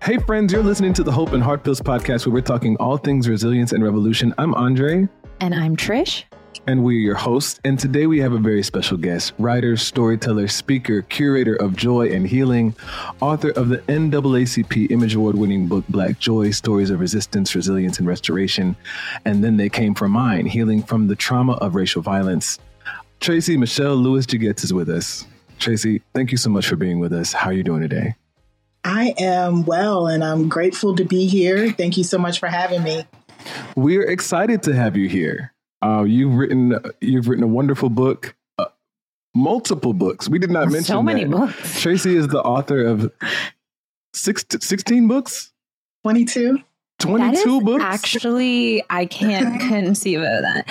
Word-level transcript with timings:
Hey, 0.00 0.16
friends, 0.16 0.52
you're 0.52 0.62
listening 0.62 0.94
to 0.94 1.02
the 1.02 1.12
Hope 1.12 1.32
and 1.32 1.42
Hard 1.42 1.64
Pills 1.64 1.80
podcast 1.80 2.24
where 2.24 2.32
we're 2.32 2.40
talking 2.40 2.76
all 2.76 2.96
things 2.96 3.28
resilience 3.28 3.72
and 3.72 3.82
revolution. 3.84 4.32
I'm 4.38 4.54
Andre. 4.54 5.08
And 5.40 5.54
I'm 5.54 5.76
Trish. 5.76 6.24
And 6.66 6.84
we're 6.84 7.00
your 7.00 7.16
hosts. 7.16 7.60
And 7.64 7.78
today 7.78 8.06
we 8.06 8.18
have 8.20 8.32
a 8.32 8.38
very 8.38 8.62
special 8.62 8.96
guest 8.96 9.34
writer, 9.38 9.76
storyteller, 9.76 10.48
speaker, 10.48 11.02
curator 11.02 11.56
of 11.56 11.76
joy 11.76 12.10
and 12.10 12.26
healing, 12.26 12.74
author 13.20 13.50
of 13.50 13.68
the 13.68 13.78
NAACP 13.78 14.90
Image 14.90 15.14
Award 15.14 15.36
winning 15.36 15.66
book 15.66 15.84
Black 15.88 16.18
Joy 16.18 16.52
Stories 16.52 16.90
of 16.90 17.00
Resistance, 17.00 17.54
Resilience, 17.54 17.98
and 17.98 18.06
Restoration. 18.06 18.76
And 19.24 19.44
then 19.44 19.56
they 19.56 19.68
came 19.68 19.94
from 19.94 20.12
mine, 20.12 20.46
healing 20.46 20.82
from 20.82 21.08
the 21.08 21.16
trauma 21.16 21.54
of 21.54 21.74
racial 21.74 22.02
violence. 22.02 22.60
Tracey 23.20 23.56
Michelle 23.56 23.96
Lewis 23.96 24.26
Giggetts 24.26 24.64
is 24.64 24.72
with 24.72 24.88
us. 24.88 25.26
Tracey, 25.58 26.00
thank 26.14 26.30
you 26.30 26.38
so 26.38 26.48
much 26.50 26.68
for 26.68 26.76
being 26.76 27.00
with 27.00 27.12
us. 27.12 27.32
How 27.32 27.50
are 27.50 27.52
you 27.52 27.64
doing 27.64 27.82
today? 27.82 28.14
I 28.84 29.14
am 29.18 29.64
well 29.64 30.06
and 30.06 30.24
I'm 30.24 30.48
grateful 30.48 30.96
to 30.96 31.04
be 31.04 31.26
here. 31.26 31.72
Thank 31.72 31.96
you 31.96 32.04
so 32.04 32.18
much 32.18 32.38
for 32.38 32.46
having 32.46 32.82
me. 32.82 33.04
We're 33.76 34.08
excited 34.08 34.62
to 34.64 34.74
have 34.74 34.96
you 34.96 35.08
here. 35.08 35.52
Uh, 35.82 36.04
you've 36.04 36.34
written 36.34 36.78
you've 37.00 37.28
written 37.28 37.44
a 37.44 37.48
wonderful 37.48 37.88
book, 37.88 38.34
uh, 38.58 38.66
multiple 39.34 39.92
books. 39.92 40.28
We 40.28 40.38
did 40.38 40.50
not 40.50 40.66
mention 40.68 40.84
so 40.84 41.02
many 41.02 41.24
that. 41.24 41.30
books. 41.30 41.80
Tracey 41.80 42.16
is 42.16 42.28
the 42.28 42.42
author 42.42 42.84
of 42.84 43.12
six, 44.12 44.44
16 44.60 45.06
books, 45.06 45.52
22. 46.02 46.62
22 46.98 47.60
books. 47.60 47.84
Actually, 47.84 48.82
I 48.90 49.06
can't 49.06 49.60
conceive 49.68 50.18
of 50.18 50.42
that. 50.42 50.64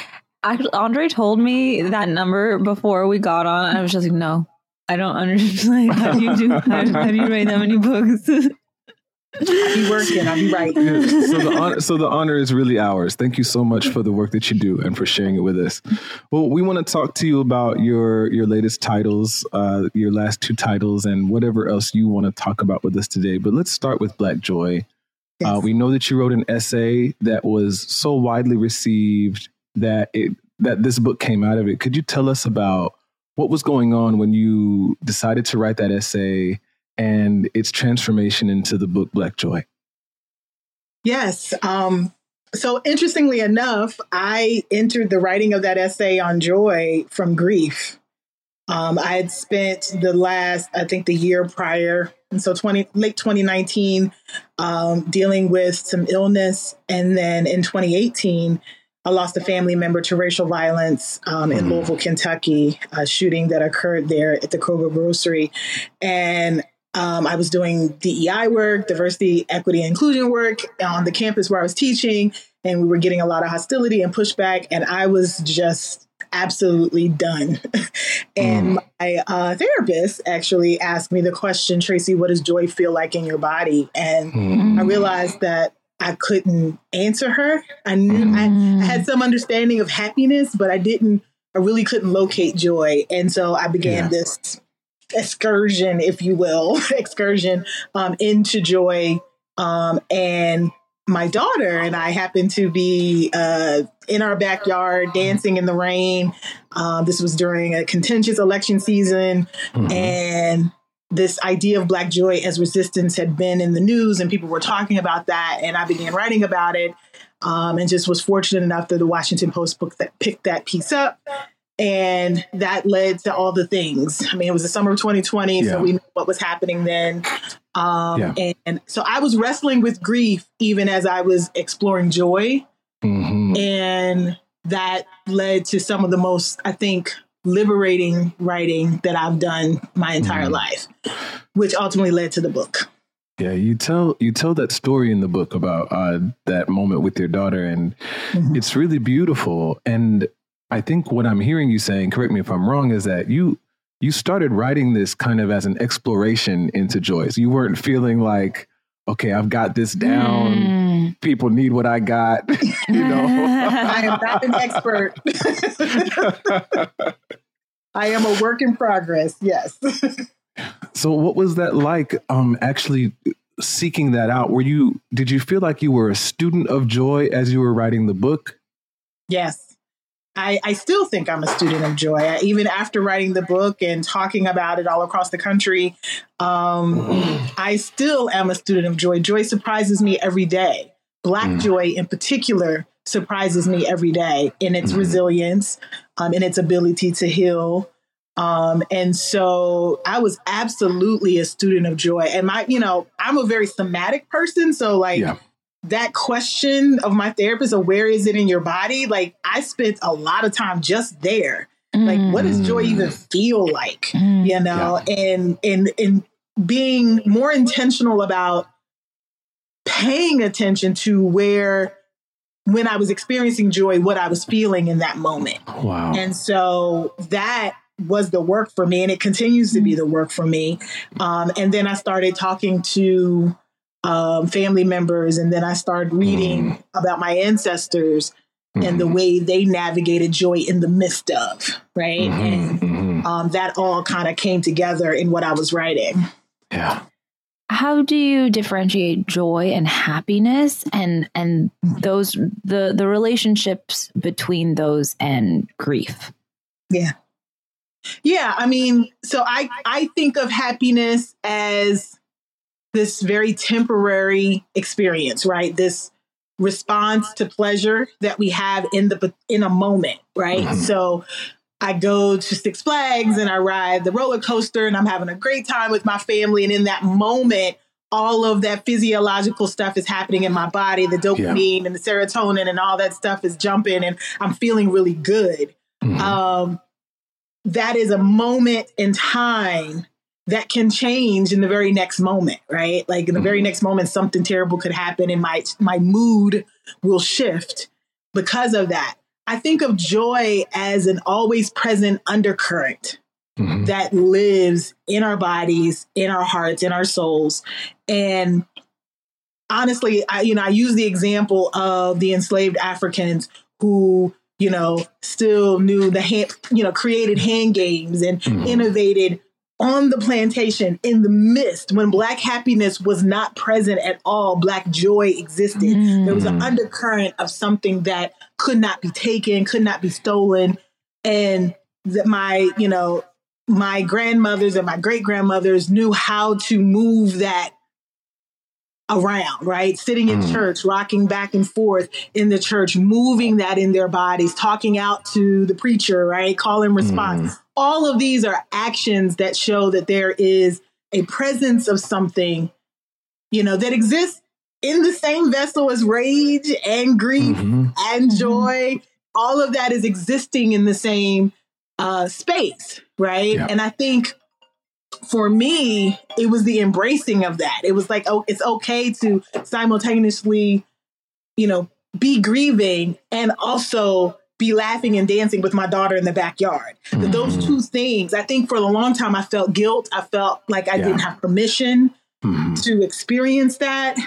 Actually, 0.44 0.73
Andre 0.73 1.08
told 1.08 1.39
me 1.39 1.82
that 1.84 2.10
number 2.10 2.60
before 2.60 3.08
we 3.08 3.20
got 3.20 3.45
on. 3.45 3.76
I 3.76 3.82
was 3.82 3.92
just 3.92 4.08
like, 4.08 4.14
no, 4.14 4.45
I 4.90 4.96
don't 4.96 5.16
understand. 5.16 5.94
How 6.00 6.12
do 6.12 6.24
you 6.24 6.36
do? 6.36 6.50
How, 6.50 6.88
how 6.92 7.08
do 7.08 7.16
you 7.16 7.28
write 7.28 7.48
that 7.48 7.60
many 7.60 7.78
books? 7.78 8.30
I'll 9.40 9.76
be 9.76 9.90
working. 9.90 10.28
I'll 10.28 10.36
be 10.36 10.52
right. 10.52 10.74
Yeah, 10.76 11.02
so 11.02 11.38
the 11.38 11.58
honor, 11.60 11.80
so 11.80 11.98
the 11.98 12.08
honor 12.08 12.38
is 12.38 12.54
really 12.54 12.80
ours. 12.80 13.16
Thank 13.16 13.38
you 13.38 13.44
so 13.44 13.64
much 13.64 13.90
for 13.90 14.02
the 14.02 14.12
work 14.12 14.32
that 14.32 14.50
you 14.50 14.58
do 14.58 14.80
and 14.80 14.98
for 14.98 15.06
sharing 15.06 15.36
it 15.36 15.42
with 15.42 15.60
us. 15.60 15.82
Well, 16.32 16.50
we 16.50 16.62
want 16.62 16.86
to 16.86 16.92
talk 16.92 17.14
to 17.16 17.28
you 17.28 17.40
about 17.40 17.80
your 17.80 18.32
your 18.32 18.48
latest 18.48 18.82
titles, 18.82 19.46
uh, 19.54 19.90
your 19.94 20.12
last 20.12 20.42
two 20.42 20.56
titles, 20.56 21.06
and 21.06 21.30
whatever 21.30 21.68
else 21.68 21.94
you 21.94 22.08
want 22.08 22.26
to 22.26 22.32
talk 22.32 22.62
about 22.62 22.84
with 22.84 22.96
us 22.98 23.08
today. 23.08 23.38
But 23.38 23.54
let's 23.54 23.72
start 23.72 24.00
with 24.00 24.18
Black 24.18 24.40
Joy. 24.40 24.86
Yes. 25.40 25.58
Uh, 25.58 25.60
we 25.60 25.74
know 25.74 25.92
that 25.92 26.10
you 26.10 26.18
wrote 26.18 26.34
an 26.34 26.46
essay 26.48 27.14
that 27.22 27.46
was 27.46 27.82
so 27.82 28.14
widely 28.14 28.58
received 28.58 29.50
that 29.76 30.10
it 30.14 30.36
that 30.60 30.82
this 30.82 30.98
book 30.98 31.20
came 31.20 31.44
out 31.44 31.58
of 31.58 31.68
it. 31.68 31.80
Could 31.80 31.96
you 31.96 32.02
tell 32.02 32.30
us 32.30 32.46
about 32.46 32.97
what 33.38 33.52
was 33.52 33.62
going 33.62 33.94
on 33.94 34.18
when 34.18 34.34
you 34.34 34.98
decided 35.04 35.46
to 35.46 35.60
write 35.60 35.78
that 35.78 35.92
essay 35.92 36.60
and 36.98 37.48
its 37.54 37.72
transformation 37.72 38.50
into 38.50 38.80
the 38.80 38.88
book 38.88 39.12
Black 39.12 39.38
Joy? 39.38 39.64
Yes. 41.04 41.54
Um, 41.62 42.12
so 42.56 42.82
interestingly 42.84 43.40
enough, 43.40 44.00
I 44.12 44.64
entered 44.72 45.12
the 45.12 45.20
writing 45.20 45.54
of 45.54 45.62
that 45.62 45.78
essay 45.78 46.18
on 46.18 46.40
joy 46.40 47.06
from 47.12 47.36
grief. 47.36 48.00
Um, 48.70 48.98
I 48.98 49.18
had 49.18 49.32
spent 49.32 49.96
the 50.02 50.14
last, 50.14 50.70
I 50.74 50.86
think, 50.86 51.06
the 51.06 51.14
year 51.14 51.48
prior, 51.48 52.12
and 52.32 52.42
so 52.42 52.56
20 52.56 52.90
late 52.96 53.18
2019, 53.18 54.12
um, 54.58 55.02
dealing 55.12 55.50
with 55.50 55.76
some 55.76 56.08
illness, 56.10 56.76
and 56.90 57.16
then 57.16 57.46
in 57.46 57.62
2018, 57.62 58.60
I 59.08 59.10
lost 59.10 59.38
a 59.38 59.42
family 59.42 59.74
member 59.74 60.02
to 60.02 60.18
racial 60.18 60.48
violence 60.48 61.22
um, 61.26 61.54
in 61.54 61.70
Louisville, 61.70 61.96
Kentucky, 61.96 62.78
a 62.92 63.08
shooting 63.08 63.48
that 63.48 63.62
occurred 63.62 64.10
there 64.10 64.34
at 64.34 64.52
the 64.52 64.58
Kroger 64.58 64.92
grocery, 64.92 65.50
and 66.02 66.62
um, 66.94 67.26
I 67.26 67.38
was 67.38 67.50
doing 67.50 67.88
DEI 68.00 68.50
work, 68.50 68.86
diversity, 68.90 69.46
equity, 69.48 69.80
and 69.80 69.92
inclusion 69.92 70.30
work 70.30 70.60
on 70.84 71.06
the 71.06 71.14
campus 71.14 71.50
where 71.50 71.62
I 71.62 71.64
was 71.64 71.73
teaching, 71.73 72.34
and 72.66 72.82
we 72.82 72.90
were 72.90 72.98
getting 72.98 73.22
a 73.22 73.26
lot 73.26 73.44
of 73.44 73.50
hostility 73.50 74.02
and 74.02 74.14
pushback, 74.14 74.67
and 74.72 74.84
I 74.84 75.08
was 75.08 75.38
just 75.38 76.06
absolutely 76.34 77.08
done. 77.08 77.62
and 78.36 78.78
my 79.00 79.23
uh, 79.26 79.56
therapist 79.56 80.20
actually 80.26 80.82
asked 80.82 81.14
me 81.14 81.22
the 81.22 81.32
question, 81.32 81.80
Tracey, 81.80 82.14
what 82.14 82.28
does 82.28 82.42
joy 82.42 82.67
feel 82.67 82.92
like 82.92 83.16
in 83.16 83.23
your 83.23 83.38
body? 83.38 83.90
And 83.96 84.78
I 84.78 84.84
realized 84.84 85.40
that 85.40 85.77
I 86.00 86.14
couldn't 86.16 86.80
answer 86.94 87.30
her. 87.32 87.64
I 87.86 87.96
knew 87.96 88.34
I, 88.36 88.46
I 88.82 88.86
had 88.86 89.06
some 89.06 89.22
understanding 89.22 89.80
of 89.80 89.90
happiness, 89.90 90.56
but 90.56 90.70
I 90.70 90.78
didn't. 90.78 91.24
I 91.56 91.60
really 91.60 91.84
couldn't 91.84 92.14
locate 92.14 92.56
joy, 92.56 93.06
and 93.10 93.32
so 93.32 93.56
I 93.56 93.68
began 93.68 94.04
Yeah. 94.06 94.10
this 94.10 94.62
excursion, 95.16 96.00
if 96.00 96.22
you 96.22 96.36
will, 96.36 96.80
excursion 96.92 97.66
um, 97.96 98.16
into 98.20 98.62
joy. 98.62 99.20
Um, 99.58 100.00
and 100.12 100.70
my 101.08 101.28
daughter 101.28 101.80
and 101.80 101.96
I 101.96 102.12
happened 102.12 102.52
to 102.52 102.70
be 102.70 103.32
uh, 103.34 103.84
in 104.08 104.22
our 104.22 104.36
backyard 104.36 105.14
dancing 105.14 105.58
in 105.58 105.66
the 105.66 105.74
rain. 105.74 106.34
Um, 106.74 107.06
this 107.06 107.22
was 107.22 107.36
during 107.36 107.74
a 107.74 107.86
contentious 107.86 108.38
election 108.40 108.80
season, 108.80 109.48
Mhm. 109.74 109.92
and 109.92 110.72
this 111.10 111.40
idea 111.42 111.80
of 111.80 111.88
Black 111.88 112.10
joy 112.10 112.38
as 112.38 112.60
resistance 112.60 113.16
had 113.16 113.38
been 113.38 113.62
in 113.62 113.73
the 113.73 113.80
news, 113.80 114.20
and 114.20 114.30
people 114.30 114.50
were 114.50 114.60
talking 114.60 114.98
about 114.98 115.28
that. 115.28 115.60
And 115.64 115.78
I 115.78 115.86
began 115.86 116.14
writing 116.14 116.44
about 116.44 116.76
it, 116.76 116.94
um, 117.42 117.78
and 117.78 117.88
just 117.88 118.08
was 118.08 118.22
fortunate 118.22 118.64
enough 118.64 118.90
that 118.90 118.98
the 118.98 119.08
Washington 119.08 119.52
Post 119.52 119.80
book 119.80 119.98
that 119.98 120.17
picked 120.20 120.44
that 120.44 120.66
piece 120.66 120.92
up. 120.92 121.20
And 121.80 122.44
that 122.54 122.88
led 122.88 123.20
to 123.20 123.36
all 123.36 123.52
the 123.52 123.67
things. 123.67 124.28
I 124.32 124.36
mean, 124.36 124.48
it 124.48 124.52
was 124.52 124.64
the 124.64 124.67
summer 124.67 124.90
of 124.92 124.98
2020, 124.98 125.62
Yeah. 125.62 125.72
so 125.73 125.82
we 125.84 125.92
knew 125.92 126.00
what 126.14 126.26
was 126.28 126.40
happening 126.40 126.86
then. 126.86 127.22
Um, 127.76 128.19
Yeah. 128.19 128.34
and, 128.36 128.56
and 128.66 128.81
so 128.88 129.04
I 129.06 129.19
was 129.19 129.36
wrestling 129.38 129.81
with 129.81 130.01
grief 130.01 130.48
even 130.57 130.90
as 130.90 131.06
I 131.06 131.22
was 131.22 131.51
exploring 131.54 132.10
joy. 132.10 132.66
Mhm. 133.06 133.56
And 133.60 134.38
that 134.66 135.04
led 135.28 135.66
to 135.66 135.80
some 135.80 136.04
of 136.04 136.10
the 136.10 136.18
most, 136.18 136.60
I 136.66 136.72
think, 136.72 137.13
liberating 137.48 138.34
writing 138.40 139.00
that 139.04 139.16
I've 139.16 139.40
done 139.40 139.80
my 139.96 140.13
entire 140.16 140.48
Mhm. 140.48 140.52
life, 140.52 140.88
which 141.54 141.74
ultimately 141.74 142.12
led 142.12 142.31
to 142.34 142.42
the 142.42 142.50
book. 142.50 142.90
Yeah, 143.40 143.54
you 143.54 143.75
tell 143.75 144.18
you 144.19 144.31
tell 144.31 144.54
that 144.56 144.72
story 144.72 145.12
in 145.12 145.22
the 145.22 145.28
book 145.28 145.54
about 145.54 145.88
uh, 145.92 146.19
that 146.46 146.69
moment 146.69 147.02
with 147.02 147.18
your 147.19 147.28
daughter, 147.28 147.63
and 147.66 147.96
Mhm. 148.34 148.58
it's 148.58 148.75
really 148.75 148.98
beautiful. 148.98 149.80
And 149.86 150.28
I 150.72 150.81
think 150.81 151.12
what 151.12 151.25
I'm 151.25 151.40
hearing 151.40 151.69
you 151.69 151.80
saying, 151.80 152.12
correct 152.12 152.34
me 152.34 152.40
if 152.40 152.50
I'm 152.52 152.68
wrong, 152.69 152.92
is 152.92 153.04
that 153.06 153.30
you 153.30 153.58
you 154.02 154.12
started 154.12 154.52
writing 154.52 154.94
this 154.94 155.16
kind 155.16 155.40
of 155.42 155.50
as 155.50 155.66
an 155.66 155.75
exploration 155.81 156.69
into 156.75 157.00
joy. 157.00 157.30
So 157.30 157.42
you 157.42 157.50
weren't 157.50 157.80
feeling 157.80 158.19
like, 158.19 158.68
okay, 159.08 159.34
I've 159.34 159.50
got 159.50 159.74
this 159.74 159.94
down. 159.94 160.54
Mm. 160.54 160.87
People 161.22 161.50
need 161.50 161.74
what 161.74 161.86
I 161.86 162.00
got, 162.00 162.50
you 162.88 163.07
know. 163.07 163.25
I 163.25 164.01
am 164.01 164.19
not 164.22 164.44
an 164.44 164.56
expert. 164.56 165.13
I 167.94 168.07
am 168.07 168.25
a 168.25 168.42
work 168.42 168.62
in 168.62 168.75
progress. 168.75 169.36
Yes. 169.42 169.80
So 170.94 171.12
what 171.12 171.36
was 171.36 171.56
that 171.56 171.75
like 171.75 172.16
um 172.30 172.57
actually 172.62 173.13
seeking 173.60 174.12
that 174.12 174.30
out? 174.30 174.50
Were 174.50 174.62
you 174.62 175.00
did 175.13 175.31
you 175.31 175.40
feel 175.40 175.62
like 175.62 175.81
you 175.81 175.92
were 175.92 176.10
a 176.10 176.16
student 176.16 176.68
of 176.68 176.88
joy 176.88 177.28
as 177.28 177.51
you 177.51 177.60
were 177.60 177.74
writing 177.74 178.07
the 178.07 178.13
book? 178.13 178.60
Yes. 179.30 179.68
I, 180.38 180.60
I 180.63 180.74
still 180.74 181.06
think 181.06 181.30
I'm 181.30 181.44
a 181.44 181.48
student 181.48 181.84
of 181.84 181.96
joy. 181.96 182.18
I, 182.18 182.40
even 182.42 182.68
after 182.68 183.01
writing 183.01 183.34
the 183.34 183.42
book 183.42 183.81
and 183.81 184.04
talking 184.04 184.46
about 184.46 184.80
it 184.80 184.88
all 184.88 185.01
across 185.01 185.31
the 185.31 185.38
country, 185.38 185.96
um, 186.40 187.00
I 187.57 187.78
still 187.78 188.30
am 188.30 188.51
a 188.51 188.56
student 188.56 188.86
of 188.86 188.98
joy. 188.98 189.19
Joy 189.19 189.42
surprises 189.42 190.01
me 190.01 190.19
every 190.19 190.46
day. 190.46 190.94
Black 191.28 191.50
Mm. 191.50 191.62
joy, 191.62 191.86
in 191.98 192.06
particular, 192.06 192.86
surprises 193.06 193.68
me 193.68 193.86
every 193.86 194.12
day 194.12 194.52
in 194.62 194.76
its 194.76 194.94
Mhm. 194.94 194.98
resilience, 194.98 195.78
um, 196.18 196.34
in 196.34 196.42
its 196.42 196.58
ability 196.58 197.12
to 197.12 197.28
heal. 197.28 197.90
Um, 198.38 198.82
and 198.92 199.16
so 199.16 200.00
I 200.06 200.20
was 200.20 200.40
absolutely 200.48 201.38
a 201.40 201.46
student 201.46 201.86
of 201.88 201.98
joy. 201.98 202.22
And 202.32 202.48
my, 202.48 202.66
you 202.68 202.80
know, 202.80 203.08
I'm 203.20 203.38
a 203.38 203.44
very 203.46 203.68
somatic 203.68 204.30
person. 204.30 204.74
So, 204.74 204.98
like, 204.98 205.20
Yeah. 205.20 205.36
that 205.84 206.14
question 206.14 207.00
of 207.00 207.14
my 207.14 207.32
therapist 207.32 207.74
of 207.74 207.86
where 207.88 208.08
is 208.08 208.26
it 208.28 208.36
in 208.36 208.48
your 208.48 208.60
body 208.60 209.06
like 209.06 209.36
i 209.46 209.62
spent 209.62 209.98
a 210.02 210.12
lot 210.12 210.44
of 210.44 210.52
time 210.52 210.82
just 210.82 211.22
there 211.22 211.70
like 211.94 212.20
what 212.34 212.44
does 212.44 212.60
joy 212.62 212.84
Mm. 212.84 212.88
even 212.94 213.12
feel 213.12 213.72
like 213.72 214.08
Mm. 214.14 214.46
you 214.50 214.60
know 214.60 214.98
and 215.08 215.58
and 215.64 215.92
and 216.00 216.24
being 216.66 217.22
more 217.26 217.52
intentional 217.52 218.22
about 218.24 218.68
paying 219.88 220.42
attention 220.44 220.94
to 220.94 221.24
where 221.24 221.95
when 222.66 222.88
i 222.88 222.98
was 222.98 223.10
experiencing 223.10 223.72
joy 223.72 224.00
what 224.00 224.18
i 224.18 224.28
was 224.28 224.44
feeling 224.45 224.88
in 224.88 225.00
that 225.00 225.18
moment 225.18 225.60
Wow. 225.68 226.13
and 226.16 226.36
so 226.36 227.13
that 227.30 227.75
was 228.07 228.30
the 228.30 228.39
work 228.42 228.72
for 228.75 228.86
me, 228.86 229.01
and 229.01 229.12
it 229.12 229.19
continues 229.19 229.74
to 229.74 229.81
be 229.81 229.95
the 229.95 230.06
work 230.06 230.30
for 230.30 230.45
me. 230.45 230.78
Um, 231.19 231.51
and 231.57 231.74
then 231.74 231.88
I 231.88 231.95
started 231.95 232.36
talking 232.36 232.84
to 232.94 233.57
um, 234.04 234.45
family 234.45 234.84
members, 234.84 235.39
and 235.39 235.51
then 235.51 235.63
I 235.63 235.74
started 235.74 236.13
reading 236.13 236.83
about 236.95 237.18
my 237.19 237.31
ancestors 237.31 238.33
and 238.75 239.00
the 239.01 239.06
Mhm. 239.07 239.13
way 239.16 239.40
they 239.40 239.66
navigated 239.66 240.31
joy 240.31 240.60
in 240.60 240.80
the 240.80 240.88
midst 240.88 241.31
of, 241.31 241.81
right? 241.95 242.30
Mhm, 242.30 242.40
And 242.40 242.81
mhm. 242.81 243.25
um, 243.25 243.50
that 243.50 243.80
all 243.80 244.04
kind 244.04 244.28
of 244.28 244.36
came 244.36 244.62
together 244.62 245.12
in 245.12 245.31
what 245.31 245.42
I 245.44 245.54
was 245.54 245.74
writing. 245.74 246.25
Yeah. 246.72 247.00
How 247.69 248.02
do 248.02 248.16
you 248.16 248.50
differentiate 248.50 249.28
joy 249.28 249.72
and 249.72 249.88
happiness 249.88 250.86
and 250.94 251.30
and 251.36 251.69
those 251.84 252.31
the 252.64 252.94
the 252.96 253.08
relationships 253.08 254.12
between 254.18 254.75
those 254.75 255.16
and 255.19 255.69
grief? 255.78 256.31
Yeah. 256.90 257.12
Yeah 258.24 258.54
i 258.58 258.66
mean 258.66 259.12
so 259.24 259.44
i 259.46 259.69
i 259.86 260.10
think 260.16 260.38
of 260.38 260.50
happiness 260.50 261.36
as 261.44 262.18
this 262.94 263.22
very 263.22 263.54
temporary 263.54 264.66
experience 264.74 265.46
right? 265.46 265.75
This 265.75 266.12
response 266.60 267.31
to 267.34 267.46
pleasure 267.46 268.08
that 268.22 268.40
we 268.40 268.50
have 268.50 268.88
in 268.94 269.10
the 269.10 269.34
in 269.50 269.62
a 269.62 269.69
moment 269.69 270.19
right? 270.36 270.60
Mm-hmm. 270.60 270.75
so 270.75 271.25
I 271.80 271.94
go 271.94 272.38
to 272.38 272.56
Six 272.56 272.82
Flags 272.82 273.38
and 273.38 273.50
I 273.50 273.58
ride 273.58 274.04
the 274.04 274.12
roller 274.12 274.40
coaster 274.40 274.88
and 274.88 274.98
I'm 274.98 275.06
having 275.06 275.30
a 275.30 275.36
great 275.36 275.68
time 275.68 275.92
with 275.92 276.06
my 276.06 276.18
family. 276.18 276.64
And 276.64 276.74
in 276.74 276.86
that 276.86 277.04
moment, 277.04 277.78
all 278.12 278.46
of 278.46 278.62
that 278.62 278.86
physiological 278.86 279.68
stuff 279.68 279.98
is 279.98 280.08
happening 280.08 280.44
in 280.44 280.54
my 280.54 280.70
body 280.70 281.08
the 281.08 281.18
dopamine 281.18 281.82
yeah. 281.82 281.86
and 281.88 281.96
the 281.96 282.00
serotonin 282.00 282.70
and 282.70 282.80
all 282.80 282.98
that 282.98 283.14
stuff 283.14 283.44
is 283.44 283.58
jumping 283.58 284.04
and 284.04 284.18
I'm 284.40 284.54
feeling 284.54 284.90
really 284.90 285.14
good. 285.14 285.76
Mm-hmm. 286.04 286.20
Um, 286.20 286.80
that 287.66 287.96
is 287.96 288.12
a 288.12 288.18
moment 288.18 288.88
in 288.98 289.14
time 289.14 290.08
that 290.48 290.70
can 290.70 290.90
change 290.90 291.52
in 291.52 291.60
the 291.60 291.68
very 291.68 291.92
next 291.92 292.22
moment, 292.22 292.60
right? 292.70 293.08
Like 293.10 293.28
in 293.28 293.34
the 293.34 293.40
mm-hmm. 293.40 293.44
very 293.44 293.62
next 293.62 293.82
moment, 293.82 294.08
something 294.08 294.44
terrible 294.44 294.78
could 294.78 294.94
happen 294.94 295.30
and 295.30 295.42
my 295.42 295.64
my 295.80 296.00
mood 296.00 296.66
will 297.04 297.20
shift 297.20 297.90
because 298.34 298.74
of 298.74 298.90
that. 298.90 299.16
I 299.48 299.56
think 299.58 299.82
of 299.82 299.96
joy 299.96 300.66
as 300.74 301.08
an 301.08 301.22
always 301.26 301.70
present 301.70 302.22
undercurrent 302.28 303.20
mm-hmm. 303.58 303.86
that 303.86 304.14
lives 304.14 304.94
in 305.08 305.24
our 305.24 305.38
bodies, 305.38 306.06
in 306.16 306.30
our 306.30 306.44
hearts, 306.44 306.84
in 306.84 306.92
our 306.92 307.06
souls. 307.06 307.64
And 308.08 308.66
honestly, 309.70 310.24
I, 310.28 310.42
you 310.42 310.54
know, 310.54 310.64
I 310.64 310.70
use 310.70 310.96
the 310.96 311.06
example 311.06 311.70
of 311.74 312.20
the 312.20 312.34
enslaved 312.34 312.78
Africans 312.78 313.48
who, 313.80 314.36
you 314.60 314.70
know, 314.70 315.06
still 315.22 315.80
knew 315.80 316.10
the 316.10 316.22
hand, 316.22 316.54
you 316.72 316.84
know, 316.84 316.92
created 316.92 317.40
hand 317.40 317.74
games 317.74 318.22
and 318.22 318.42
mm-hmm. 318.42 318.68
innovated 318.68 319.40
on 319.80 320.10
the 320.10 320.18
plantation 320.18 321.00
in 321.04 321.22
the 321.22 321.30
midst 321.30 321.92
when 321.92 322.10
black 322.10 322.40
happiness 322.40 323.00
was 323.00 323.24
not 323.24 323.56
present 323.56 324.00
at 324.00 324.20
all 324.26 324.56
black 324.56 324.90
joy 324.90 325.28
existed 325.28 325.82
mm. 325.82 326.26
there 326.26 326.34
was 326.34 326.46
an 326.46 326.60
mm. 326.60 326.64
undercurrent 326.64 327.36
of 327.38 327.50
something 327.52 328.04
that 328.04 328.34
could 328.58 328.80
not 328.80 329.02
be 329.02 329.10
taken 329.10 329.66
could 329.66 329.84
not 329.84 330.02
be 330.02 330.10
stolen 330.10 330.78
and 331.24 331.76
that 332.06 332.26
my 332.26 332.70
you 332.78 332.88
know 332.88 333.24
my 333.68 334.02
grandmothers 334.02 334.76
and 334.76 334.86
my 334.86 334.98
great 334.98 335.22
grandmothers 335.22 335.90
knew 335.90 336.14
how 336.14 336.56
to 336.56 336.80
move 336.80 337.40
that 337.40 337.72
around, 339.10 339.66
right? 339.66 339.98
Sitting 339.98 340.30
in 340.30 340.42
mm. 340.42 340.54
church, 340.54 340.86
rocking 340.86 341.28
back 341.28 341.54
and 341.54 341.70
forth 341.70 342.10
in 342.34 342.50
the 342.50 342.60
church, 342.60 342.96
moving 342.96 343.58
that 343.58 343.78
in 343.78 343.92
their 343.92 344.08
bodies, 344.08 344.54
talking 344.54 344.98
out 344.98 345.26
to 345.26 345.66
the 345.66 345.76
preacher, 345.76 346.26
right? 346.26 346.58
Call 346.58 346.84
and 346.84 346.96
response. 346.96 347.56
Mm 347.56 347.60
all 347.78 348.12
of 348.12 348.20
these 348.20 348.44
are 348.44 348.66
actions 348.72 349.38
that 349.38 349.56
show 349.56 349.92
that 349.92 350.08
there 350.08 350.32
is 350.32 350.82
a 351.14 351.22
presence 351.24 351.88
of 351.88 352.00
something, 352.00 352.72
you 353.52 353.64
know, 353.64 353.78
that 353.78 353.94
exists 353.94 354.42
in 354.82 355.04
the 355.04 355.14
same 355.14 355.52
vessel 355.52 355.92
as 355.92 356.04
rage 356.04 356.70
and 356.86 357.20
grief 357.20 357.56
mm-hmm. 357.56 357.86
and 357.98 358.36
joy. 358.36 359.00
All 359.36 359.62
of 359.62 359.74
that 359.74 359.92
is 359.92 360.04
existing 360.04 360.74
in 360.74 360.86
the 360.86 360.96
same 360.96 361.54
uh, 362.00 362.28
space, 362.28 363.00
right? 363.18 363.56
Yeah. 363.56 363.68
And 363.70 363.80
I 363.80 363.90
think 363.90 364.34
for 365.30 365.50
me, 365.50 366.20
it 366.38 366.48
was 366.48 366.64
the 366.64 366.80
embracing 366.80 367.46
of 367.46 367.60
that. 367.60 367.82
It 367.84 367.94
was 367.94 368.10
like, 368.10 368.24
oh, 368.28 368.44
it's 368.48 368.62
okay 368.62 369.12
to 369.14 369.44
simultaneously, 369.64 370.84
you 371.56 371.68
know, 371.68 371.90
be 372.18 372.42
grieving 372.42 373.18
and 373.32 373.52
also 373.60 374.38
be 374.57 374.74
laughing 374.74 375.18
and 375.18 375.27
dancing 375.27 375.62
with 375.62 375.74
my 375.74 375.88
daughter 375.88 376.15
in 376.15 376.25
the 376.25 376.33
backyard. 376.33 376.95
Mm-hmm. 377.12 377.31
Those 377.31 377.63
two 377.63 377.81
things, 377.81 378.33
I 378.33 378.42
think 378.42 378.69
for 378.69 378.75
a 378.75 378.81
long 378.81 379.13
time, 379.13 379.36
I 379.36 379.44
felt 379.44 379.74
guilt. 379.74 380.09
I 380.12 380.21
felt 380.21 380.63
like 380.68 380.88
I 380.88 380.95
yeah. 380.95 381.04
didn't 381.06 381.19
have 381.19 381.39
permission 381.39 382.13
mm-hmm. 382.44 382.74
to 382.74 383.04
experience 383.04 383.77
that. 383.77 384.18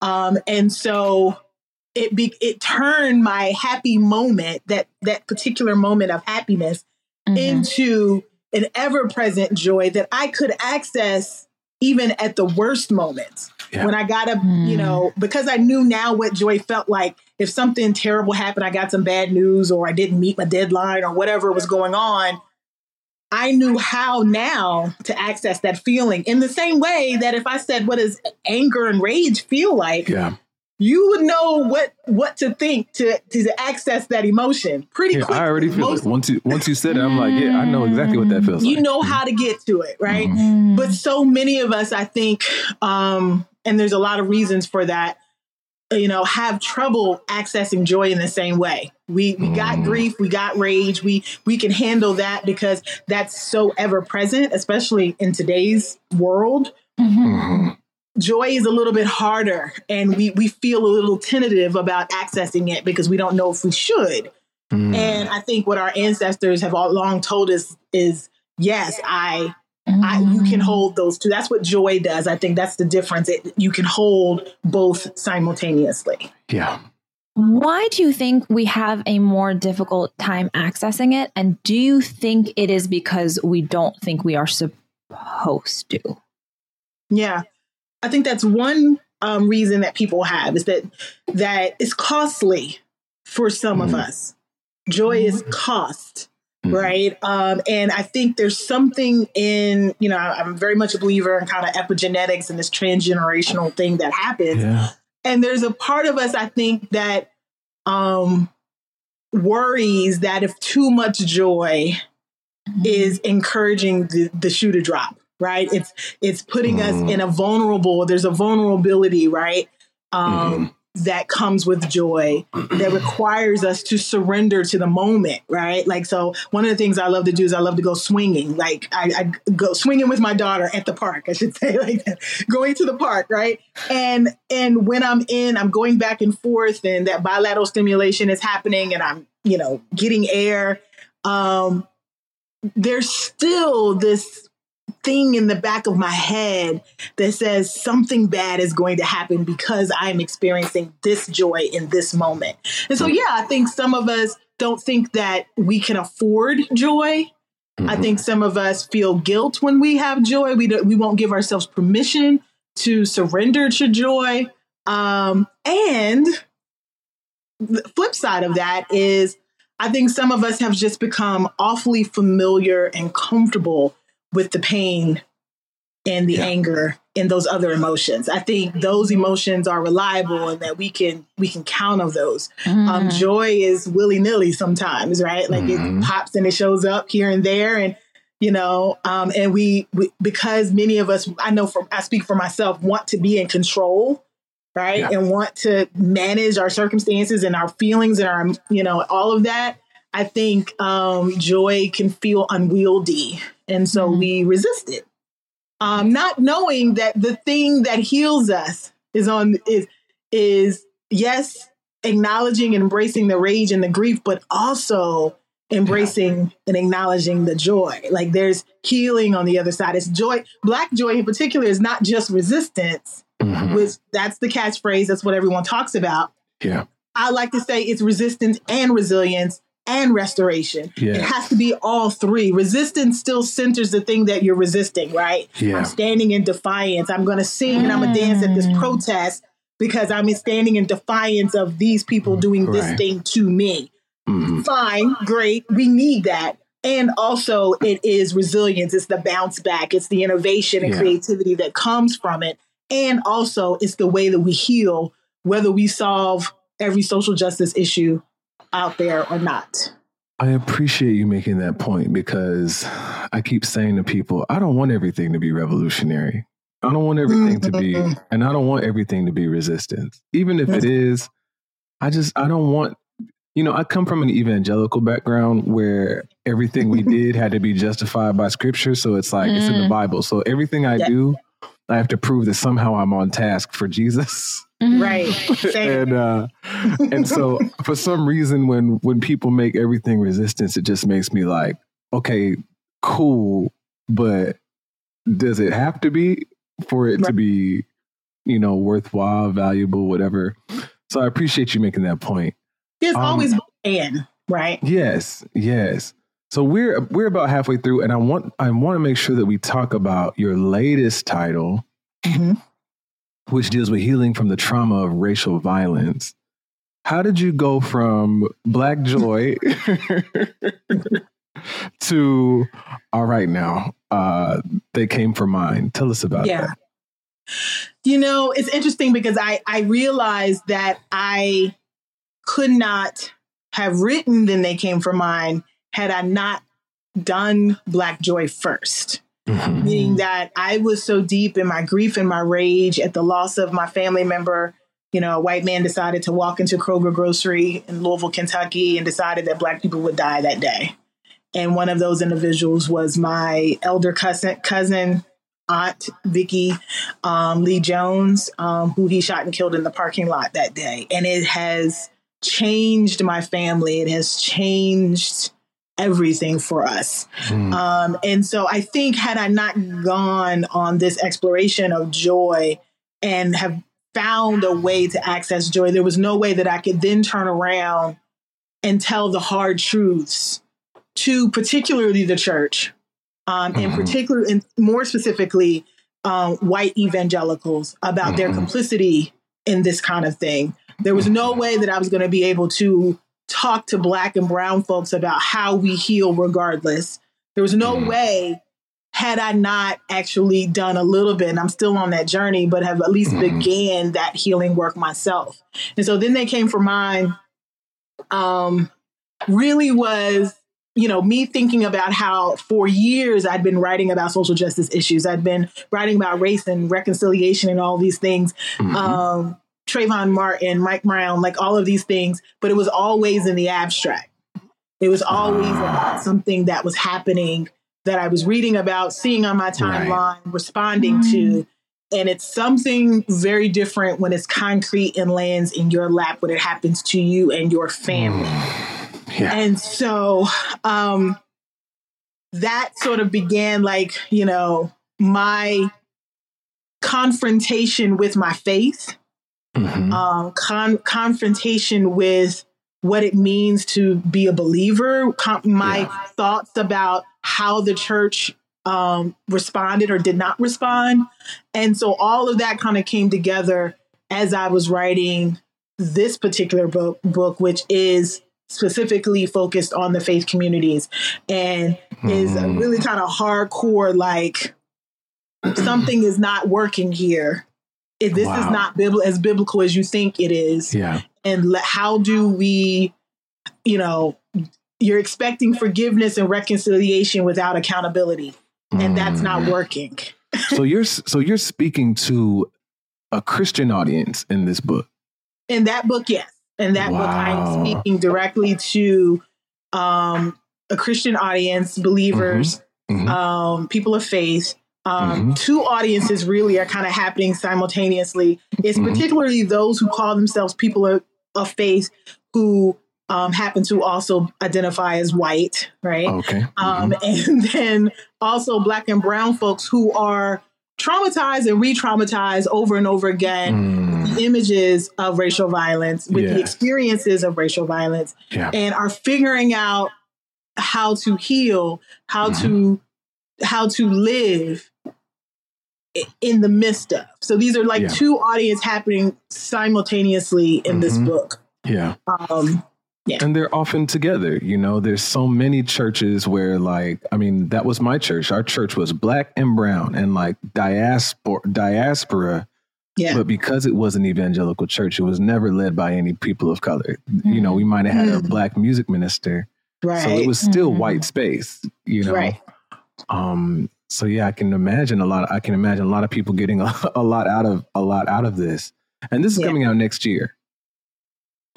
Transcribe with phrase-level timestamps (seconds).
[0.00, 1.38] Um, and so
[1.94, 6.84] it be, it turned my happy moment, that that particular moment of happiness,
[7.28, 7.36] mm-hmm.
[7.36, 8.22] into
[8.52, 11.48] an ever present joy that I could access
[11.80, 13.50] even at the worst moments.
[13.72, 13.86] Yeah.
[13.86, 14.68] When I got up, mm.
[14.68, 17.16] you know, because I knew now what joy felt like.
[17.38, 21.04] If something terrible happened, I got some bad news or I didn't meet my deadline
[21.04, 22.40] or whatever was going on,
[23.32, 27.56] I knew how now to access that feeling in the same way that if I
[27.56, 30.08] said, what does anger and rage feel like?
[30.08, 30.36] Yeah
[30.78, 35.40] you would know what what to think to to access that emotion pretty yeah, quickly.
[35.40, 36.08] I already feel Most, it.
[36.08, 38.64] Once you once you said it, I'm like, yeah, I know exactly what that feels
[38.64, 38.76] you like.
[38.76, 40.28] You know how to get to it, right?
[40.28, 40.76] Mm-hmm.
[40.76, 42.42] But so many of us, I think,
[42.82, 45.18] um, and there's a lot of reasons for that,
[45.98, 48.92] you know, have trouble accessing joy in the same way.
[49.08, 49.84] We we got mm.
[49.84, 55.16] grief, we got rage, we we can handle that because that's so ever present, especially
[55.18, 56.72] in today's world.
[57.00, 57.26] Mm-hmm.
[57.26, 57.68] mm-hmm
[58.18, 62.72] joy is a little bit harder and we, we feel a little tentative about accessing
[62.72, 64.30] it because we don't know if we should.
[64.72, 64.94] Mm.
[64.94, 69.54] And I think what our ancestors have all long told us is yes, I
[70.02, 70.62] I, you can mm.
[70.62, 71.28] hold those two.
[71.28, 72.26] That's what joy does.
[72.26, 73.28] I think that's the difference.
[73.28, 76.32] It, you can hold both simultaneously.
[76.50, 76.80] Yeah.
[77.34, 81.32] Why do you think we have a more difficult time accessing it?
[81.34, 86.00] And do you think it is because we don't think we are supposed to?
[87.10, 87.42] Yeah.
[88.02, 90.84] I think that's one um, reason that people have is that
[91.28, 92.78] that it's costly
[93.24, 93.94] for some mm-hmm.
[93.94, 94.34] of us.
[94.88, 95.50] Joy is mm-hmm.
[95.50, 96.28] cost,
[96.64, 96.74] mm-hmm.
[96.74, 97.18] right?
[97.22, 101.46] Um, and I think there's something in you know I'm very much a believer in
[101.46, 104.62] kind of epigenetics and this transgenerational thing that happens.
[104.62, 104.88] Yeah.
[105.24, 107.30] And there's a part of us I think that
[107.86, 108.48] um,
[109.32, 111.96] worries that if too much joy
[112.68, 112.82] mm-hmm.
[112.84, 115.70] is encouraging the, the shoe to drop right?
[115.72, 116.82] It's it's putting mm.
[116.82, 118.06] us in a vulnerable.
[118.06, 119.68] There's a vulnerability, right?
[120.12, 120.74] Um, mm.
[120.96, 125.84] That comes with joy that requires us to surrender to the moment, right?
[125.86, 127.94] Like, so one of the things I love to do is I love to go
[127.94, 128.56] swinging.
[128.56, 132.04] Like, I, I go swinging with my daughter at the park, I should say, like
[132.04, 132.20] that.
[132.48, 133.60] going to the park, right?
[133.90, 138.40] And and when I'm in, I'm going back and forth, and that bilateral stimulation is
[138.40, 140.80] happening, and I'm you know getting air.
[141.24, 141.88] Um,
[142.76, 144.48] there's still this
[145.04, 146.82] thing in the back of my head
[147.16, 152.14] that says something bad is going to happen because I'm experiencing this joy in this
[152.14, 152.56] moment.
[152.88, 157.24] And so, yeah, I think some of us don't think that we can afford joy.
[157.78, 157.90] Mm-hmm.
[157.90, 160.54] I think some of us feel guilt when we have joy.
[160.54, 162.40] We don't, we won't give ourselves permission
[162.76, 164.46] to surrender to joy.
[164.86, 166.26] Um, and
[167.60, 169.36] the flip side of that is
[169.78, 173.94] I think some of us have just become awfully familiar and comfortable
[174.34, 175.22] with the pain
[176.06, 176.44] and the yeah.
[176.44, 178.28] anger and those other emotions.
[178.28, 182.50] I think those emotions are reliable and that we can we can count on those.
[182.64, 182.88] Mm.
[182.88, 185.48] Um, joy is willy nilly sometimes, right?
[185.48, 186.00] Like mm-hmm.
[186.00, 187.96] it pops and it shows up here and there, and
[188.40, 192.24] you know, um, and we, we because many of us, I know from I speak
[192.24, 194.24] for myself, want to be in control,
[194.74, 195.10] right, yeah.
[195.12, 199.44] and want to manage our circumstances and our feelings and our you know all of
[199.44, 199.78] that.
[200.14, 204.18] I think um, joy can feel unwieldy, and so mm.
[204.18, 205.04] we resist it.
[205.80, 209.88] Um, not knowing that the thing that heals us is on is
[210.30, 211.68] is yes
[212.04, 215.36] acknowledging and embracing the rage and the grief but also
[215.72, 218.00] embracing and acknowledging the joy.
[218.10, 219.96] Like there's healing on the other side.
[219.96, 223.22] It's joy black joy in particular is not just resistance.
[223.42, 223.74] Mm-hmm.
[223.74, 226.32] which that's the catchphrase that's what everyone talks about.
[226.62, 226.84] Yeah.
[227.16, 230.92] I like to say it's resistance and resilience and restoration.
[230.96, 231.14] Yeah.
[231.14, 232.52] It has to be all three.
[232.52, 235.48] Resistance still centers the thing that you're resisting, right?
[235.56, 235.78] Yeah.
[235.78, 237.10] I'm standing in defiance.
[237.10, 238.78] I'm going to sing and I'm going to dance at this mm.
[238.78, 239.44] protest
[239.78, 242.98] because I'm standing in defiance of these people doing this right.
[242.98, 243.90] thing to me.
[244.28, 244.62] Mm-hmm.
[244.62, 245.64] Fine, great.
[245.68, 246.56] We need that.
[246.82, 248.92] And also, it is resilience.
[248.94, 249.94] It's the bounce back.
[249.94, 251.00] It's the innovation and yeah.
[251.00, 252.58] creativity that comes from it.
[252.90, 258.20] And also, it's the way that we heal, whether we solve every social justice issue
[258.74, 259.92] out there or not.
[260.38, 262.84] I appreciate you making that point because
[263.32, 266.44] I keep saying to people, I don't want everything to be revolutionary.
[266.82, 268.12] I don't want everything to be, mm-hmm.
[268.30, 270.20] and I don't want everything to be resistance.
[270.32, 271.30] Even if it is,
[272.00, 272.98] I just, I don't want,
[273.54, 277.72] you know, I come from an evangelical background where everything we did had to be
[277.72, 278.94] justified by scripture.
[278.94, 279.56] So it's like, mm.
[279.56, 279.88] it's in the mm.
[279.88, 280.22] Bible.
[280.22, 281.08] So everything I yeah.
[281.08, 281.36] do,
[281.88, 284.66] I have to prove that somehow I'm on task for Jesus.
[284.84, 285.02] Mm-hmm.
[285.02, 285.74] Right.
[285.74, 286.48] and uh,
[287.12, 291.44] and so for some reason when when people make everything resistance, it just makes me
[291.44, 291.76] like,
[292.12, 292.56] okay,
[293.02, 293.72] cool,
[294.08, 294.58] but
[295.36, 296.46] does it have to be
[296.86, 297.26] for it right.
[297.26, 297.84] to be,
[298.44, 300.56] you know, worthwhile, valuable, whatever?
[301.10, 302.54] So I appreciate you making that point.
[303.00, 304.78] There's um, always and right?
[304.82, 306.12] Yes, yes.
[306.50, 309.46] So we're we're about halfway through, and I want I want to make sure that
[309.46, 311.84] we talk about your latest title,
[312.24, 312.60] mm-hmm
[313.50, 316.34] which deals with healing from the trauma of racial violence.
[317.04, 319.56] How did you go from Black Joy
[322.00, 322.64] to
[323.12, 323.94] all right now?
[324.10, 324.62] Uh,
[324.94, 325.90] they came for mine.
[325.90, 326.62] Tell us about yeah.
[326.62, 326.78] that.
[328.04, 331.74] You know, it's interesting because I I realized that I
[332.46, 333.34] could not
[333.74, 336.62] have written "Then They Came for Mine" had I not
[337.22, 339.20] done Black Joy first.
[339.48, 339.84] Mm-hmm.
[339.84, 343.58] Meaning that I was so deep in my grief and my rage at the loss
[343.58, 344.74] of my family member.
[345.12, 349.04] You know, a white man decided to walk into Kroger grocery in Louisville, Kentucky, and
[349.04, 350.96] decided that black people would die that day.
[351.54, 355.24] And one of those individuals was my elder cousin, cousin
[355.68, 356.78] aunt Vickie
[357.22, 361.06] um, Lee Jones, um, who he shot and killed in the parking lot that day.
[361.10, 362.10] And it has
[362.42, 364.00] changed my family.
[364.00, 365.52] It has changed
[365.98, 367.28] everything for us.
[367.46, 367.72] Mm.
[367.72, 372.80] Um, and so I think had I not gone on this exploration of joy
[373.22, 373.82] and have
[374.12, 377.46] found a way to access joy, there was no way that I could then turn
[377.46, 378.16] around
[378.82, 380.62] and tell the hard truths
[381.16, 382.92] to particularly the church,
[383.46, 383.84] um, mm-hmm.
[383.84, 385.84] and particular and more specifically,
[386.24, 388.36] um, white evangelicals about mm-hmm.
[388.36, 389.32] their complicity
[389.66, 390.74] in this kind of thing.
[391.00, 394.36] There was no way that I was going to be able to talk to black
[394.36, 397.18] and brown folks about how we heal regardless.
[397.54, 398.08] There was no mm.
[398.08, 398.60] way
[399.12, 402.82] had I not actually done a little bit, and I'm still on that journey, but
[402.82, 403.40] have at least mm.
[403.40, 405.62] began that healing work myself.
[405.96, 407.36] And so then they came for mine.
[408.32, 408.90] Um,
[409.46, 410.54] really was,
[410.96, 415.26] you know, me thinking about how for years I'd been writing about social justice issues.
[415.26, 418.52] I'd been writing about race and reconciliation and all these things.
[418.78, 418.96] Mm-hmm.
[418.96, 423.56] Um, Trayvon Martin, Mike Brown, like all of these things, but it was always in
[423.56, 424.30] the abstract.
[425.00, 427.68] It was always about something that was happening
[428.04, 430.40] that I was reading about, seeing on my timeline, right.
[430.46, 431.30] responding mm.
[431.32, 431.66] to.
[432.16, 436.60] And it's something very different when it's concrete and lands in your lap when it
[436.60, 438.48] happens to you and your family.
[438.48, 439.40] Mm.
[439.40, 439.54] Yeah.
[439.54, 440.46] And so
[440.84, 441.38] um,
[442.52, 445.90] that sort of began like, you know, my
[447.02, 449.16] confrontation with my faith
[449.74, 450.12] mm-hmm.
[450.12, 452.64] um, con- confrontation with
[453.00, 456.24] what it means to be a believer, com- my yeah.
[456.36, 458.54] thoughts about how the church
[458.86, 461.22] um, responded or did not respond.
[461.74, 463.96] And so all of that kind of came together
[464.30, 465.58] as I was writing
[465.98, 471.08] this particular book, book which is specifically focused on the faith communities
[471.48, 472.30] and mm.
[472.30, 472.78] is mm-hmm.
[472.78, 474.74] really kind of hardcore like
[475.76, 477.66] something is not working here.
[478.20, 478.60] If this wow.
[478.60, 480.94] is not bibl- as biblical as you think it is.
[480.94, 481.22] Yeah.
[481.44, 483.12] And le- how do we,
[483.84, 484.38] you know,
[485.00, 488.54] you're expecting forgiveness and reconciliation without accountability
[489.00, 489.72] and that's not mm.
[489.72, 490.18] working.
[490.68, 492.70] so you're so you're speaking to
[493.32, 495.08] a Christian audience in this book.
[495.68, 496.50] In that book, yes.
[496.78, 497.18] In that wow.
[497.18, 499.42] book, I'm speaking directly to
[499.92, 500.58] um,
[500.90, 503.26] a Christian audience, believers, mm-hmm.
[503.26, 503.28] Mm-hmm.
[503.28, 504.74] Um, people of faith.
[505.06, 505.52] Um, mm-hmm.
[505.52, 508.60] Two audiences really are kind of happening simultaneously.
[508.82, 509.12] It's mm-hmm.
[509.12, 511.22] particularly those who call themselves people of,
[511.54, 512.10] of faith
[512.52, 512.96] who
[513.28, 516.26] um, happen to also identify as white, right?
[516.26, 516.64] Okay.
[516.76, 517.50] Um, mm-hmm.
[517.50, 520.62] and then also black and brown folks who are
[520.98, 524.38] traumatized and re-traumatized over and over again mm.
[524.38, 526.54] images of racial violence with yes.
[526.54, 528.70] the experiences of racial violence yeah.
[528.72, 530.10] and are figuring out
[530.76, 532.62] how to heal how mm.
[532.62, 533.00] to
[533.64, 534.90] how to live
[536.40, 538.08] in the midst of so these are like yeah.
[538.08, 541.00] two audience happening simultaneously in mm-hmm.
[541.00, 542.14] this book yeah
[542.48, 542.82] um
[543.26, 543.38] yeah.
[543.40, 544.58] And they're often together.
[544.58, 548.52] You know, there's so many churches where, like, I mean, that was my church.
[548.52, 552.68] Our church was black and brown and like diaspora, diaspora.
[553.16, 553.34] Yeah.
[553.36, 556.82] But because it was an evangelical church, it was never led by any people of
[556.82, 557.18] color.
[557.30, 557.52] Mm-hmm.
[557.52, 558.46] You know, we might have had mm-hmm.
[558.46, 559.68] a black music minister.
[560.02, 560.22] Right.
[560.22, 560.98] So it was still mm-hmm.
[560.98, 562.34] white space, you know.
[562.34, 562.60] Right.
[563.30, 565.50] Um, so yeah, I can imagine a lot.
[565.50, 568.28] I can imagine a lot of people getting a, a lot out of a lot
[568.28, 568.92] out of this.
[569.30, 569.66] And this is yeah.
[569.66, 570.54] coming out next year.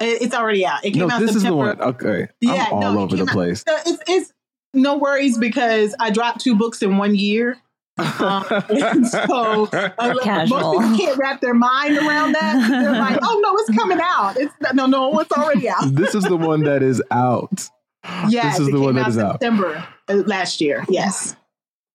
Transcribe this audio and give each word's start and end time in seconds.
It's 0.00 0.34
already 0.34 0.64
out. 0.64 0.84
It 0.84 0.92
came 0.92 1.08
no, 1.08 1.14
out. 1.14 1.20
This 1.20 1.32
September. 1.32 1.70
is 1.70 1.76
the 1.76 1.82
one. 1.82 1.94
Okay. 1.94 2.28
Yeah, 2.40 2.66
I'm 2.66 2.72
all 2.72 2.92
no, 2.94 3.00
over 3.00 3.16
the 3.16 3.24
out. 3.24 3.30
place. 3.30 3.64
It's, 3.66 4.02
it's 4.06 4.32
no 4.72 4.96
worries 4.96 5.36
because 5.36 5.94
I 5.98 6.10
dropped 6.10 6.40
two 6.40 6.54
books 6.54 6.82
in 6.82 6.98
one 6.98 7.16
year. 7.16 7.56
um, 7.98 8.44
so 9.10 9.68
uh, 9.72 9.90
most 9.98 10.22
people 10.22 10.96
can't 10.96 11.18
wrap 11.18 11.40
their 11.40 11.54
mind 11.54 11.98
around 11.98 12.32
that. 12.32 12.68
They're 12.70 12.92
like, 12.92 13.18
"Oh 13.22 13.40
no, 13.42 13.56
it's 13.56 13.76
coming 13.76 13.98
out." 14.00 14.36
It's 14.36 14.54
no, 14.72 14.86
no, 14.86 15.18
it's 15.18 15.32
already 15.32 15.68
out. 15.68 15.92
this 15.96 16.14
is 16.14 16.22
the 16.22 16.36
one 16.36 16.62
that 16.62 16.80
is 16.80 17.02
out. 17.10 17.68
Yes, 18.28 18.58
this 18.58 18.68
is 18.68 18.72
the 18.72 18.80
one 18.80 18.94
that 18.94 19.08
is 19.08 19.18
out. 19.18 19.32
September 19.32 19.84
uh, 20.08 20.14
last 20.14 20.60
year. 20.60 20.84
Yes. 20.88 21.34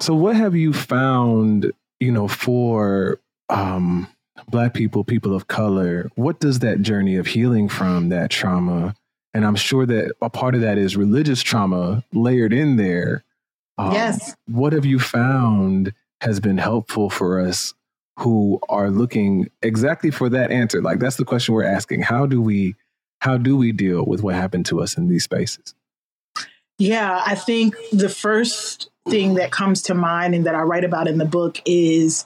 So, 0.03 0.13
what 0.13 0.35
have 0.35 0.53
you 0.53 0.73
found? 0.73 1.71
You 2.01 2.11
know, 2.11 2.27
for 2.27 3.21
um, 3.47 4.05
Black 4.49 4.73
people, 4.73 5.05
people 5.05 5.33
of 5.33 5.47
color, 5.47 6.09
what 6.15 6.41
does 6.41 6.59
that 6.59 6.81
journey 6.81 7.15
of 7.15 7.27
healing 7.27 7.69
from 7.69 8.09
that 8.09 8.29
trauma? 8.29 8.95
And 9.33 9.45
I'm 9.45 9.55
sure 9.55 9.85
that 9.85 10.13
a 10.21 10.29
part 10.29 10.55
of 10.55 10.61
that 10.61 10.77
is 10.77 10.97
religious 10.97 11.41
trauma 11.41 12.03
layered 12.11 12.51
in 12.51 12.75
there. 12.75 13.23
Um, 13.77 13.93
yes. 13.93 14.35
What 14.45 14.73
have 14.73 14.83
you 14.83 14.99
found 14.99 15.93
has 16.19 16.41
been 16.41 16.57
helpful 16.57 17.09
for 17.09 17.39
us 17.39 17.73
who 18.19 18.59
are 18.67 18.89
looking 18.89 19.49
exactly 19.61 20.11
for 20.11 20.27
that 20.27 20.51
answer? 20.51 20.81
Like 20.81 20.99
that's 20.99 21.15
the 21.15 21.23
question 21.23 21.53
we're 21.53 21.63
asking. 21.63 22.01
How 22.01 22.25
do 22.25 22.41
we 22.41 22.75
how 23.19 23.37
do 23.37 23.55
we 23.55 23.71
deal 23.71 24.03
with 24.05 24.21
what 24.21 24.35
happened 24.35 24.65
to 24.65 24.81
us 24.81 24.97
in 24.97 25.07
these 25.07 25.23
spaces? 25.23 25.73
Yeah, 26.77 27.21
I 27.25 27.35
think 27.35 27.75
the 27.93 28.09
first 28.09 28.89
thing 29.09 29.35
that 29.35 29.51
comes 29.51 29.81
to 29.83 29.93
mind 29.93 30.35
and 30.35 30.45
that 30.45 30.55
I 30.55 30.61
write 30.61 30.83
about 30.83 31.07
in 31.07 31.17
the 31.17 31.25
book 31.25 31.61
is 31.65 32.25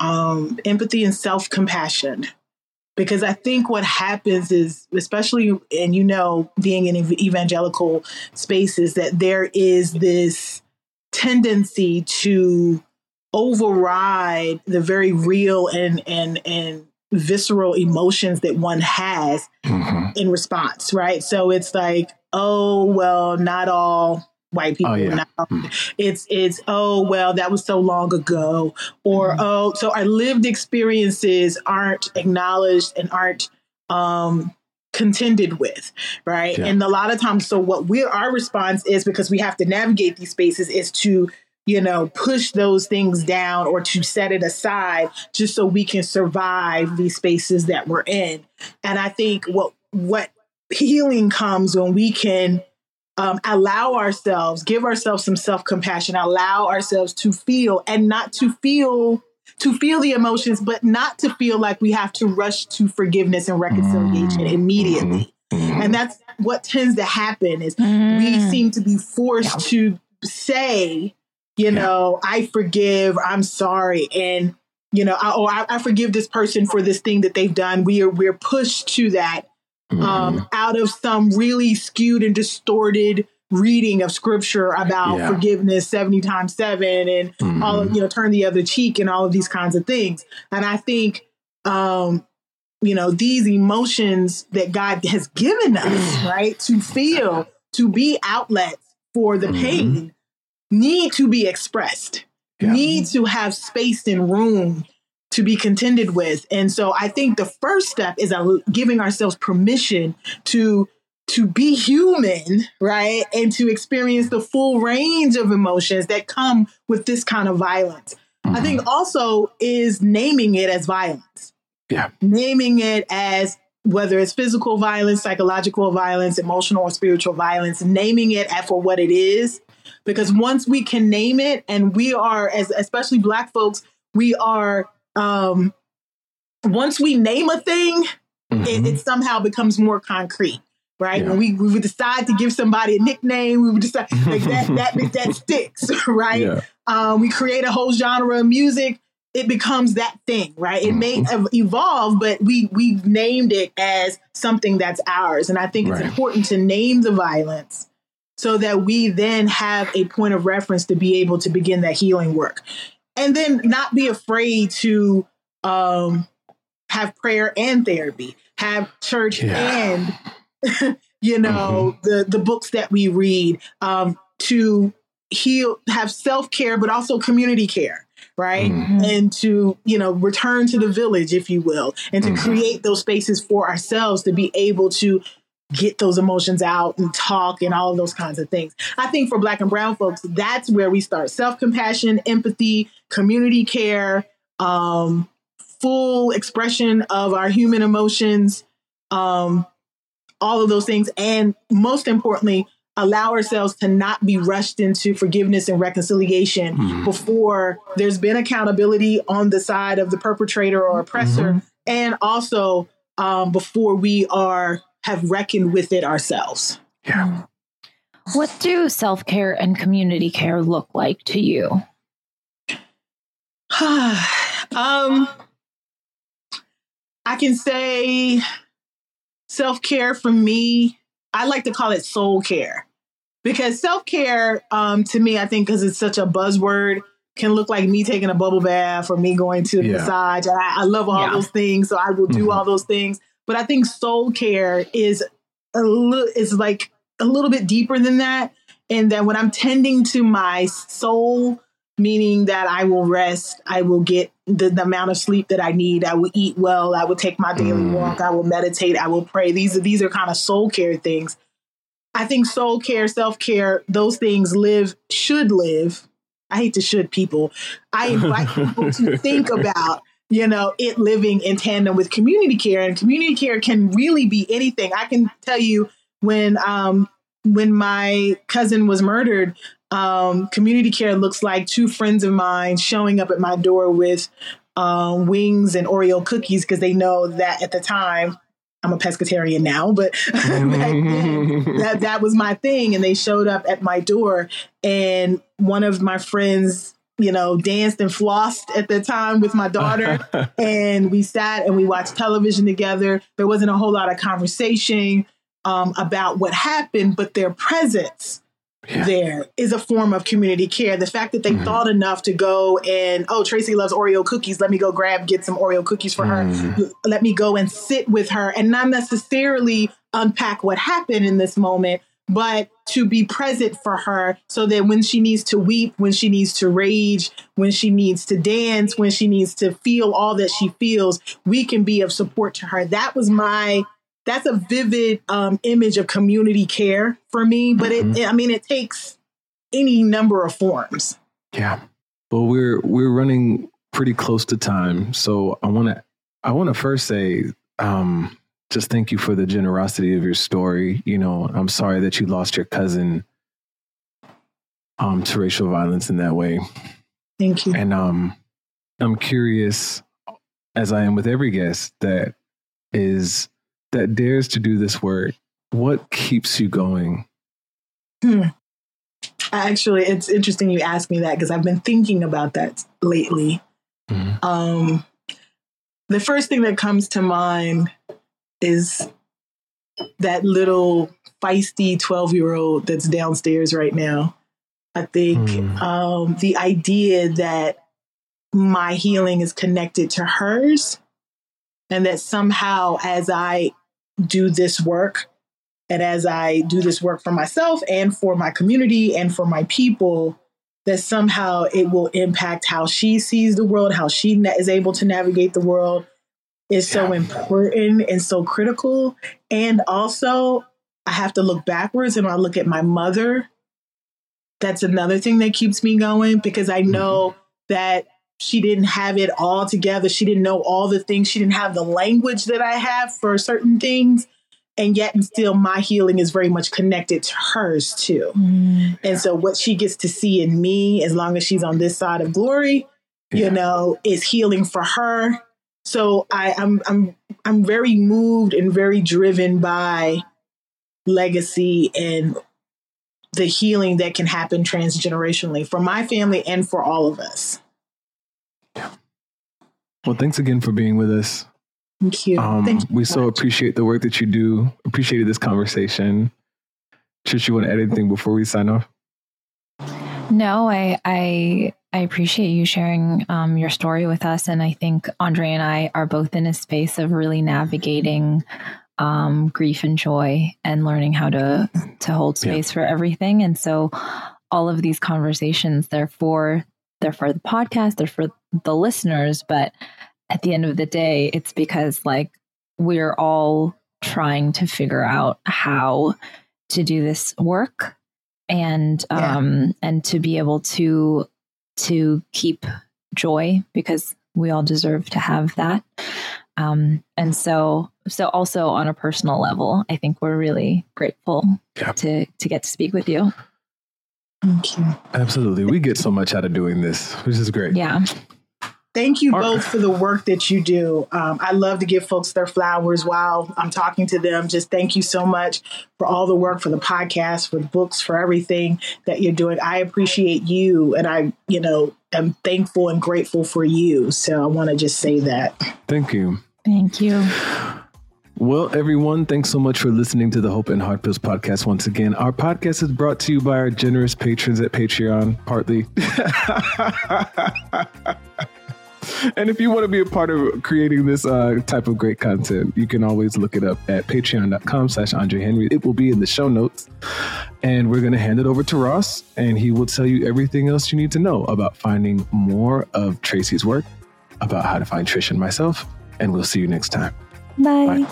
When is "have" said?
39.38-39.56, 61.92-62.12, 103.26-103.54, 159.48-159.90, 166.90-167.16, 168.58-168.90, 175.88-176.10, 215.04-215.30, 411.12-411.32, 418.84-419.16, 421.54-421.74, 422.74-423.14, 495.18-495.54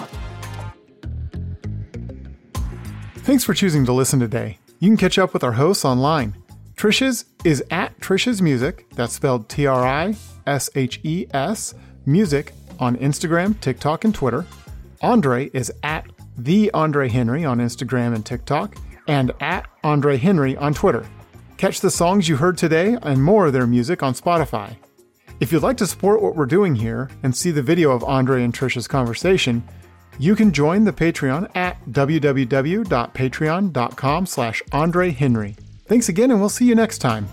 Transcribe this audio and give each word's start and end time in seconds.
Thanks 3.19 3.45
for 3.45 3.55
choosing 3.55 3.87
to 3.87 3.93
listen 3.93 4.21
today. 4.21 4.59
You 4.81 4.89
can 4.91 4.97
catch 4.97 5.19
up 5.19 5.33
with 5.33 5.43
our 5.43 5.53
hosts 5.53 5.85
online. 5.85 6.37
Trish's 6.77 7.25
is 7.45 7.65
at 7.71 7.99
Trish's 8.01 8.43
Music, 8.43 8.87
that's 8.91 9.15
spelled 9.15 9.49
T 9.49 9.67
R 9.67 9.87
I 9.87 10.15
S 10.47 10.69
H 10.75 11.01
E 11.05 11.27
S, 11.33 11.75
music 12.05 12.53
on 12.79 12.97
Instagram, 12.97 13.59
TikTok, 13.61 14.05
and 14.05 14.15
Twitter. 14.15 14.45
Andre 15.01 15.51
is 15.55 15.73
at 15.83 16.07
the 16.37 16.71
Andre 16.75 17.09
Henry 17.09 17.45
on 17.45 17.59
Instagram 17.59 18.15
and 18.15 18.27
TikTok, 18.27 18.77
and 19.07 19.33
at 19.41 19.69
Andre 19.83 20.17
Henry 20.17 20.57
on 20.57 20.75
Twitter. 20.75 21.07
Catch 21.57 21.81
the 21.81 21.91
songs 21.91 22.29
you 22.29 22.37
heard 22.37 22.59
today 22.59 22.99
and 23.03 23.23
more 23.23 23.47
of 23.47 23.53
their 23.53 23.67
music 23.67 24.03
on 24.03 24.15
Spotify. 24.15 24.77
If 25.41 25.51
you'd 25.53 25.63
like 25.63 25.77
to 25.79 25.87
support 25.87 26.21
what 26.23 26.37
we're 26.37 26.47
doing 26.47 26.75
here 26.75 27.11
and 27.23 27.37
see 27.37 27.51
the 27.51 27.63
video 27.63 27.91
of 27.91 28.03
Andre 28.05 28.45
and 28.45 28.55
Trisha's 28.55 28.89
conversation, 28.89 29.63
you 30.19 30.37
can 30.37 30.53
join 30.53 30.85
the 30.85 30.93
Patreon 30.93 31.51
at 31.57 31.83
www.patreon.com 31.87 34.27
slash 34.27 34.63
Andre 34.73 35.11
Henry. 35.11 35.57
Thanks 35.87 36.09
again, 36.09 36.31
and 36.31 36.41
we'll 36.41 36.49
see 36.49 36.67
you 36.67 36.75
next 36.75 36.99
time. 36.99 37.29